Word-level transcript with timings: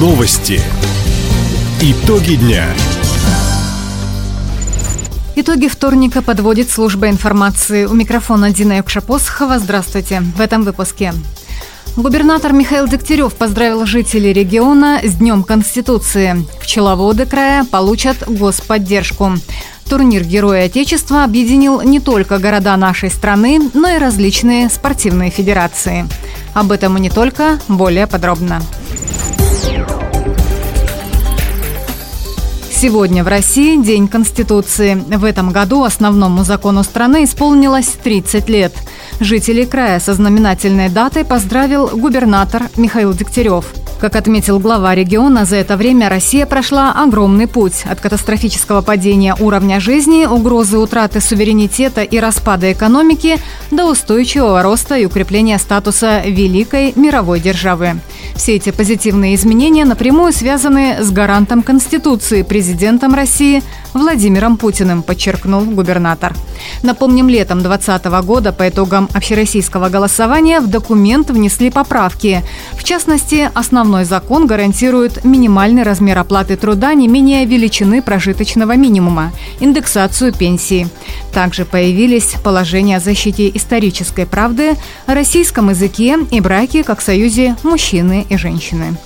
Новости. 0.00 0.62
Итоги 1.82 2.36
дня. 2.36 2.64
Итоги 5.36 5.68
вторника 5.68 6.22
подводит 6.22 6.70
служба 6.70 7.10
информации. 7.10 7.84
У 7.84 7.92
микрофона 7.92 8.50
Дина 8.50 8.78
Юкшапосхова. 8.78 9.58
Здравствуйте. 9.58 10.22
В 10.38 10.40
этом 10.40 10.62
выпуске. 10.62 11.12
Губернатор 11.96 12.54
Михаил 12.54 12.88
Дегтярев 12.88 13.34
поздравил 13.34 13.84
жителей 13.84 14.32
региона 14.32 15.00
с 15.02 15.16
Днем 15.16 15.42
Конституции. 15.42 16.46
Пчеловоды 16.62 17.26
края 17.26 17.66
получат 17.70 18.26
господдержку. 18.26 19.34
Турнир 19.86 20.24
Героя 20.24 20.64
Отечества 20.64 21.24
объединил 21.24 21.82
не 21.82 22.00
только 22.00 22.38
города 22.38 22.74
нашей 22.78 23.10
страны, 23.10 23.70
но 23.74 23.90
и 23.90 23.98
различные 23.98 24.70
спортивные 24.70 25.30
федерации. 25.30 26.08
Об 26.54 26.72
этом 26.72 26.96
и 26.96 27.00
не 27.02 27.10
только, 27.10 27.58
более 27.68 28.06
подробно. 28.06 28.62
Сегодня 32.80 33.22
в 33.22 33.28
России 33.28 33.76
День 33.76 34.08
Конституции. 34.08 34.94
В 34.94 35.26
этом 35.26 35.50
году 35.52 35.84
основному 35.84 36.44
закону 36.44 36.82
страны 36.82 37.24
исполнилось 37.24 37.88
30 38.02 38.48
лет. 38.48 38.72
Жителей 39.20 39.66
края 39.66 40.00
со 40.00 40.14
знаменательной 40.14 40.88
датой 40.88 41.26
поздравил 41.26 41.88
губернатор 41.88 42.70
Михаил 42.78 43.12
Дегтярев. 43.12 43.66
Как 44.00 44.16
отметил 44.16 44.58
глава 44.58 44.94
региона, 44.94 45.44
за 45.44 45.56
это 45.56 45.76
время 45.76 46.08
Россия 46.08 46.46
прошла 46.46 46.92
огромный 46.92 47.46
путь 47.46 47.84
от 47.84 48.00
катастрофического 48.00 48.80
падения 48.80 49.36
уровня 49.38 49.78
жизни, 49.78 50.24
угрозы 50.24 50.78
утраты 50.78 51.20
суверенитета 51.20 52.00
и 52.00 52.18
распада 52.18 52.72
экономики 52.72 53.36
до 53.70 53.90
устойчивого 53.90 54.62
роста 54.62 54.94
и 54.94 55.04
укрепления 55.04 55.58
статуса 55.58 56.22
великой 56.24 56.94
мировой 56.96 57.40
державы. 57.40 58.00
Все 58.40 58.56
эти 58.56 58.70
позитивные 58.70 59.34
изменения 59.34 59.84
напрямую 59.84 60.32
связаны 60.32 61.04
с 61.04 61.10
гарантом 61.10 61.62
Конституции, 61.62 62.40
президентом 62.40 63.12
России 63.12 63.62
Владимиром 63.92 64.56
Путиным, 64.56 65.02
подчеркнул 65.02 65.62
губернатор. 65.66 66.34
Напомним, 66.82 67.28
летом 67.28 67.60
2020 67.60 68.06
года 68.24 68.52
по 68.52 68.68
итогам 68.68 69.08
общероссийского 69.12 69.90
голосования 69.90 70.60
в 70.60 70.66
документ 70.66 71.30
внесли 71.30 71.70
поправки. 71.70 72.42
В 72.72 72.84
частности, 72.84 73.50
основной 73.54 74.04
закон 74.04 74.46
гарантирует 74.46 75.24
минимальный 75.24 75.82
размер 75.82 76.18
оплаты 76.18 76.56
труда 76.56 76.94
не 76.94 77.06
менее 77.06 77.44
величины 77.44 78.00
прожиточного 78.00 78.76
минимума, 78.76 79.32
индексацию 79.60 80.32
пенсии. 80.32 80.88
Также 81.34 81.66
появились 81.66 82.34
положения 82.42 82.96
о 82.96 83.00
защите 83.00 83.50
исторической 83.54 84.24
правды, 84.24 84.76
российском 85.06 85.68
языке 85.68 86.18
и 86.30 86.40
браке 86.40 86.82
как 86.82 87.02
союзе 87.02 87.56
мужчины 87.62 88.26
и 88.28 88.36
женщины. 88.38 88.96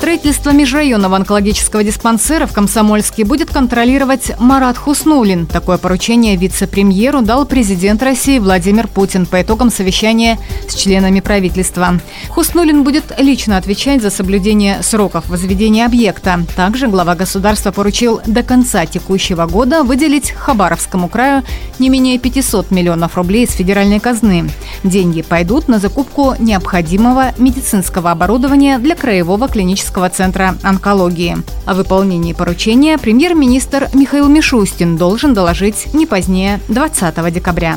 Строительство 0.00 0.48
межрайонного 0.52 1.16
онкологического 1.16 1.84
диспансера 1.84 2.46
в 2.46 2.54
Комсомольске 2.54 3.26
будет 3.26 3.50
контролировать 3.50 4.32
Марат 4.38 4.78
Хуснулин. 4.78 5.44
Такое 5.44 5.76
поручение 5.76 6.36
вице-премьеру 6.36 7.20
дал 7.20 7.44
президент 7.44 8.02
России 8.02 8.38
Владимир 8.38 8.88
Путин 8.88 9.26
по 9.26 9.42
итогам 9.42 9.70
совещания 9.70 10.38
с 10.66 10.74
членами 10.74 11.20
правительства. 11.20 12.00
Хуснулин 12.30 12.82
будет 12.82 13.12
лично 13.18 13.58
отвечать 13.58 14.00
за 14.00 14.08
соблюдение 14.08 14.82
сроков 14.82 15.28
возведения 15.28 15.84
объекта. 15.84 16.46
Также 16.56 16.88
глава 16.88 17.14
государства 17.14 17.70
поручил 17.70 18.22
до 18.26 18.42
конца 18.42 18.86
текущего 18.86 19.44
года 19.44 19.82
выделить 19.82 20.30
Хабаровскому 20.30 21.08
краю 21.08 21.44
не 21.78 21.90
менее 21.90 22.18
500 22.18 22.70
миллионов 22.70 23.18
рублей 23.18 23.44
из 23.44 23.50
федеральной 23.50 24.00
казны. 24.00 24.48
Деньги 24.82 25.20
пойдут 25.20 25.68
на 25.68 25.78
закупку 25.78 26.36
необходимого 26.38 27.34
медицинского 27.36 28.12
оборудования 28.12 28.78
для 28.78 28.96
краевого 28.96 29.46
клинического 29.46 29.89
Всероссийского 29.90 30.08
центра 30.08 30.54
онкологии. 30.62 31.36
О 31.66 31.74
выполнении 31.74 32.32
поручения 32.32 32.96
премьер-министр 32.96 33.88
Михаил 33.92 34.28
Мишустин 34.28 34.96
должен 34.96 35.34
доложить 35.34 35.92
не 35.92 36.06
позднее 36.06 36.60
20 36.68 37.32
декабря. 37.32 37.76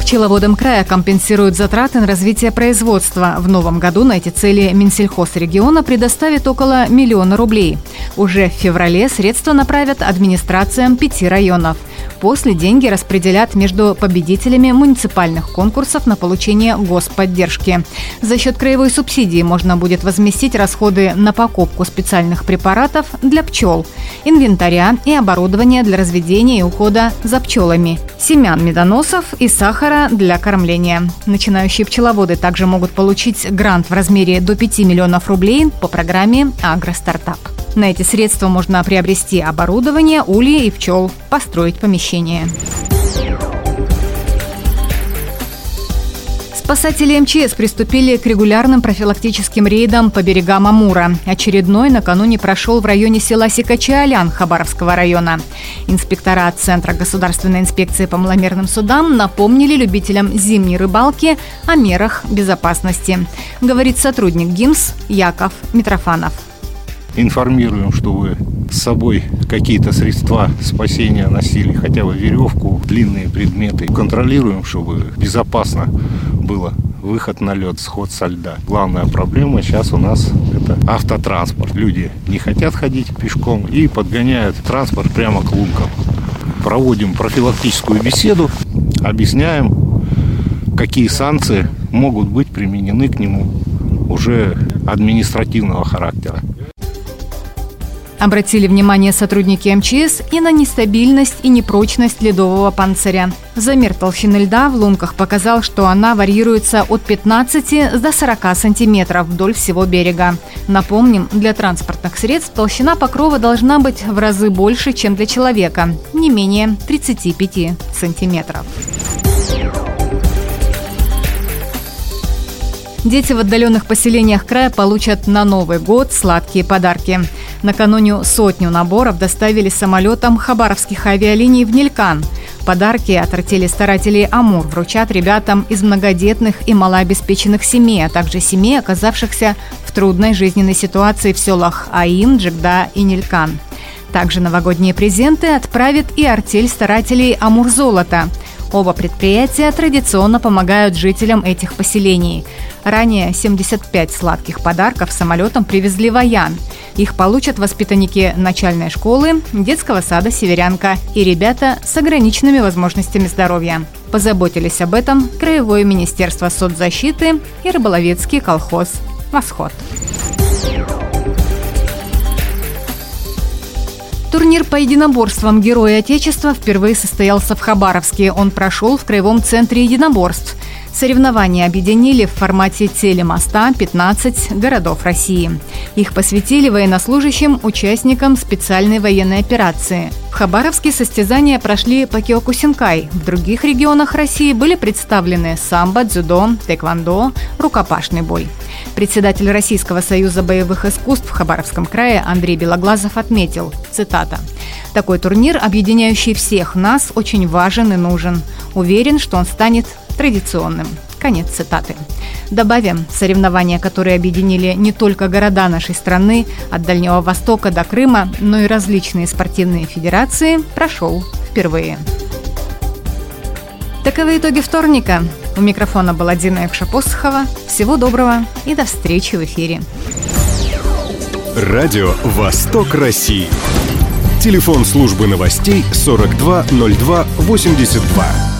Пчеловодам 0.00 0.54
края 0.54 0.84
компенсируют 0.84 1.56
затраты 1.56 1.98
на 2.00 2.06
развитие 2.06 2.52
производства. 2.52 3.36
В 3.38 3.48
новом 3.48 3.78
году 3.78 4.04
на 4.04 4.18
эти 4.18 4.28
цели 4.28 4.70
Минсельхоз 4.74 5.30
региона 5.36 5.82
предоставит 5.82 6.46
около 6.46 6.86
миллиона 6.88 7.38
рублей. 7.38 7.78
Уже 8.16 8.50
в 8.50 8.52
феврале 8.52 9.08
средства 9.08 9.54
направят 9.54 10.02
администрациям 10.02 10.98
пяти 10.98 11.26
районов– 11.26 11.78
После 12.20 12.54
деньги 12.54 12.86
распределят 12.86 13.54
между 13.54 13.96
победителями 13.98 14.72
муниципальных 14.72 15.52
конкурсов 15.52 16.06
на 16.06 16.16
получение 16.16 16.76
господдержки. 16.76 17.84
За 18.22 18.38
счет 18.38 18.56
краевой 18.56 18.90
субсидии 18.90 19.42
можно 19.42 19.76
будет 19.76 20.04
возместить 20.04 20.54
расходы 20.54 21.12
на 21.14 21.32
покупку 21.32 21.84
специальных 21.84 22.44
препаратов 22.44 23.06
для 23.22 23.42
пчел, 23.42 23.86
инвентаря 24.24 24.96
и 25.04 25.14
оборудования 25.14 25.82
для 25.82 25.96
разведения 25.96 26.60
и 26.60 26.62
ухода 26.62 27.12
за 27.22 27.40
пчелами, 27.40 27.98
семян 28.18 28.64
медоносов 28.64 29.34
и 29.38 29.48
сахара 29.48 30.08
для 30.10 30.38
кормления. 30.38 31.02
Начинающие 31.26 31.86
пчеловоды 31.86 32.36
также 32.36 32.66
могут 32.66 32.92
получить 32.92 33.50
грант 33.50 33.90
в 33.90 33.92
размере 33.92 34.40
до 34.40 34.56
5 34.56 34.78
миллионов 34.80 35.28
рублей 35.28 35.70
по 35.80 35.88
программе 35.88 36.52
«Агростартап». 36.62 37.53
На 37.74 37.90
эти 37.90 38.02
средства 38.02 38.48
можно 38.48 38.84
приобрести 38.84 39.40
оборудование, 39.40 40.22
ульи 40.22 40.66
и 40.66 40.70
пчел, 40.70 41.10
построить 41.28 41.76
помещение. 41.76 42.46
Спасатели 46.54 47.20
МЧС 47.20 47.52
приступили 47.52 48.16
к 48.16 48.24
регулярным 48.24 48.80
профилактическим 48.80 49.66
рейдам 49.66 50.10
по 50.10 50.22
берегам 50.22 50.66
Амура. 50.66 51.10
Очередной 51.26 51.90
накануне 51.90 52.38
прошел 52.38 52.80
в 52.80 52.86
районе 52.86 53.20
села 53.20 53.50
Сикачи-Алян 53.50 54.30
Хабаровского 54.30 54.96
района. 54.96 55.40
Инспектора 55.88 56.50
Центра 56.56 56.94
государственной 56.94 57.60
инспекции 57.60 58.06
по 58.06 58.16
маломерным 58.16 58.66
судам 58.66 59.18
напомнили 59.18 59.76
любителям 59.76 60.38
зимней 60.38 60.78
рыбалки 60.78 61.36
о 61.66 61.76
мерах 61.76 62.24
безопасности, 62.30 63.26
говорит 63.60 63.98
сотрудник 63.98 64.48
ГИМС 64.48 64.94
Яков 65.08 65.52
Митрофанов 65.74 66.32
информируем, 67.16 67.92
что 67.92 68.12
вы 68.12 68.36
с 68.70 68.78
собой 68.78 69.24
какие-то 69.48 69.92
средства 69.92 70.50
спасения 70.60 71.28
носили, 71.28 71.72
хотя 71.72 72.04
бы 72.04 72.14
веревку, 72.14 72.80
длинные 72.84 73.28
предметы. 73.28 73.86
Контролируем, 73.86 74.64
чтобы 74.64 75.12
безопасно 75.16 75.86
было 76.32 76.72
выход 77.02 77.40
на 77.40 77.54
лед, 77.54 77.78
сход 77.78 78.10
со 78.10 78.26
льда. 78.26 78.56
Главная 78.66 79.04
проблема 79.04 79.62
сейчас 79.62 79.92
у 79.92 79.98
нас 79.98 80.32
это 80.56 80.78
автотранспорт. 80.86 81.74
Люди 81.74 82.10
не 82.26 82.38
хотят 82.38 82.74
ходить 82.74 83.14
пешком 83.16 83.66
и 83.66 83.86
подгоняют 83.86 84.56
транспорт 84.56 85.12
прямо 85.12 85.42
к 85.42 85.52
лункам. 85.52 85.90
Проводим 86.64 87.12
профилактическую 87.12 88.02
беседу, 88.02 88.50
объясняем, 89.02 90.02
какие 90.76 91.08
санкции 91.08 91.68
могут 91.90 92.28
быть 92.28 92.48
применены 92.48 93.08
к 93.08 93.18
нему 93.18 93.52
уже 94.08 94.56
административного 94.86 95.84
характера. 95.84 96.40
Обратили 98.18 98.66
внимание 98.66 99.12
сотрудники 99.12 99.68
МЧС 99.68 100.22
и 100.30 100.40
на 100.40 100.50
нестабильность 100.50 101.36
и 101.42 101.48
непрочность 101.48 102.22
ледового 102.22 102.70
панциря. 102.70 103.32
Замер 103.56 103.94
толщины 103.94 104.38
льда 104.38 104.68
в 104.68 104.76
лунках 104.76 105.14
показал, 105.14 105.62
что 105.62 105.86
она 105.86 106.14
варьируется 106.14 106.84
от 106.88 107.02
15 107.02 108.00
до 108.00 108.12
40 108.12 108.56
сантиметров 108.56 109.26
вдоль 109.26 109.54
всего 109.54 109.84
берега. 109.84 110.36
Напомним, 110.68 111.28
для 111.32 111.52
транспортных 111.52 112.18
средств 112.18 112.52
толщина 112.54 112.96
покрова 112.96 113.38
должна 113.38 113.78
быть 113.78 114.04
в 114.04 114.18
разы 114.18 114.50
больше, 114.50 114.92
чем 114.92 115.16
для 115.16 115.26
человека– 115.26 115.90
не 116.14 116.30
менее 116.30 116.76
35 116.86 117.72
сантиметров. 117.94 118.64
Дети 123.04 123.34
в 123.34 123.38
отдаленных 123.38 123.84
поселениях 123.84 124.46
края 124.46 124.70
получат 124.70 125.26
на 125.26 125.44
Новый 125.44 125.78
год 125.78 126.10
сладкие 126.10 126.64
подарки. 126.64 127.20
Накануне 127.62 128.24
сотню 128.24 128.70
наборов 128.70 129.18
доставили 129.18 129.68
самолетом 129.68 130.38
хабаровских 130.38 131.06
авиалиний 131.06 131.66
в 131.66 131.74
Нелькан. 131.74 132.24
Подарки 132.64 133.12
от 133.12 133.34
артели 133.34 133.66
старателей 133.66 134.24
«Амур» 134.24 134.66
вручат 134.66 135.10
ребятам 135.10 135.66
из 135.68 135.82
многодетных 135.82 136.66
и 136.66 136.72
малообеспеченных 136.72 137.62
семей, 137.62 138.06
а 138.06 138.08
также 138.08 138.40
семей, 138.40 138.78
оказавшихся 138.78 139.54
в 139.84 139.92
трудной 139.92 140.32
жизненной 140.32 140.74
ситуации 140.74 141.34
в 141.34 141.38
селах 141.38 141.88
Аим, 141.92 142.38
Джигда 142.38 142.88
и 142.94 143.02
Нелькан. 143.02 143.58
Также 144.14 144.40
новогодние 144.40 144.94
презенты 144.94 145.48
отправит 145.48 146.06
и 146.16 146.24
артель 146.24 146.68
старателей 146.68 147.36
«Амур 147.38 147.68
Золото», 147.68 148.30
Оба 148.74 148.92
предприятия 148.92 149.70
традиционно 149.70 150.40
помогают 150.40 150.96
жителям 150.96 151.44
этих 151.44 151.74
поселений. 151.74 152.44
Ранее 152.82 153.32
75 153.32 154.10
сладких 154.10 154.64
подарков 154.64 155.12
самолетом 155.12 155.64
привезли 155.64 156.10
в 156.10 156.16
Аян. 156.16 156.58
Их 156.96 157.14
получат 157.14 157.60
воспитанники 157.60 158.34
начальной 158.36 158.90
школы, 158.90 159.42
детского 159.52 160.00
сада 160.00 160.32
«Северянка» 160.32 160.96
и 161.14 161.22
ребята 161.22 161.78
с 161.84 161.96
ограниченными 161.96 162.58
возможностями 162.58 163.28
здоровья. 163.28 163.84
Позаботились 164.10 164.80
об 164.80 164.94
этом 164.94 165.28
Краевое 165.38 165.84
министерство 165.84 166.48
соцзащиты 166.48 167.40
и 167.62 167.70
рыболовецкий 167.70 168.40
колхоз 168.40 168.88
«Восход». 169.30 169.72
Турнир 174.34 174.64
по 174.64 174.74
единоборствам 174.74 175.60
Герои 175.60 175.92
Отечества 175.92 176.54
впервые 176.54 176.96
состоялся 176.96 177.54
в 177.54 177.60
Хабаровске. 177.60 178.32
Он 178.32 178.50
прошел 178.50 178.96
в 178.96 179.04
Краевом 179.04 179.40
центре 179.40 179.84
единоборств. 179.84 180.56
Соревнования 180.92 181.66
объединили 181.66 182.24
в 182.24 182.32
формате 182.32 182.88
телемоста 182.88 183.70
15 183.78 184.58
городов 184.58 185.04
России. 185.04 185.60
Их 185.94 186.12
посвятили 186.12 186.68
военнослужащим, 186.68 187.60
участникам 187.62 188.36
специальной 188.36 188.98
военной 188.98 189.38
операции. 189.38 190.12
В 190.32 190.34
Хабаровске 190.34 190.90
состязания 190.90 191.60
прошли 191.60 192.04
по 192.04 192.20
Киокусинкай. 192.20 193.08
В 193.12 193.24
других 193.24 193.62
регионах 193.62 194.16
России 194.16 194.52
были 194.52 194.74
представлены 194.74 195.56
самбо, 195.56 196.02
дзюдо, 196.02 196.56
тэквондо, 196.66 197.30
рукопашный 197.60 198.22
бой. 198.22 198.48
Председатель 198.94 199.50
Российского 199.50 200.00
союза 200.00 200.42
боевых 200.42 200.84
искусств 200.84 201.26
в 201.26 201.32
Хабаровском 201.32 201.86
крае 201.86 202.22
Андрей 202.24 202.56
Белоглазов 202.56 203.16
отметил, 203.16 203.72
цитата, 203.90 204.38
«Такой 204.92 205.18
турнир, 205.18 205.58
объединяющий 205.60 206.34
всех 206.34 206.74
нас, 206.74 207.12
очень 207.14 207.48
важен 207.48 207.92
и 207.92 207.96
нужен. 207.96 208.42
Уверен, 208.74 209.18
что 209.18 209.36
он 209.36 209.46
станет 209.46 209.86
традиционным». 210.16 210.86
Конец 211.18 211.48
цитаты. 211.48 211.96
Добавим, 212.50 213.06
соревнования, 213.10 213.78
которые 213.78 214.14
объединили 214.14 214.74
не 214.76 214.92
только 214.92 215.28
города 215.28 215.68
нашей 215.68 215.94
страны, 215.94 216.46
от 216.70 216.82
Дальнего 216.82 217.22
Востока 217.22 217.70
до 217.70 217.82
Крыма, 217.82 218.28
но 218.40 218.58
и 218.58 218.66
различные 218.66 219.26
спортивные 219.26 219.86
федерации, 219.86 220.58
прошел 220.74 221.24
впервые. 221.50 221.98
Таковы 224.04 224.36
итоги 224.36 224.60
вторника. 224.60 225.22
У 225.56 225.60
микрофона 225.60 226.14
была 226.14 226.34
Дина 226.34 226.64
Евшапосхова. 226.64 227.44
Всего 227.68 227.96
доброго 227.96 228.44
и 228.64 228.74
до 228.74 228.84
встречи 228.84 229.36
в 229.36 229.44
эфире. 229.44 229.80
Радио 231.56 232.12
«Восток 232.24 232.92
России». 232.94 233.46
Телефон 234.40 234.84
службы 234.84 235.28
новостей 235.28 235.84
420282. 235.92 238.53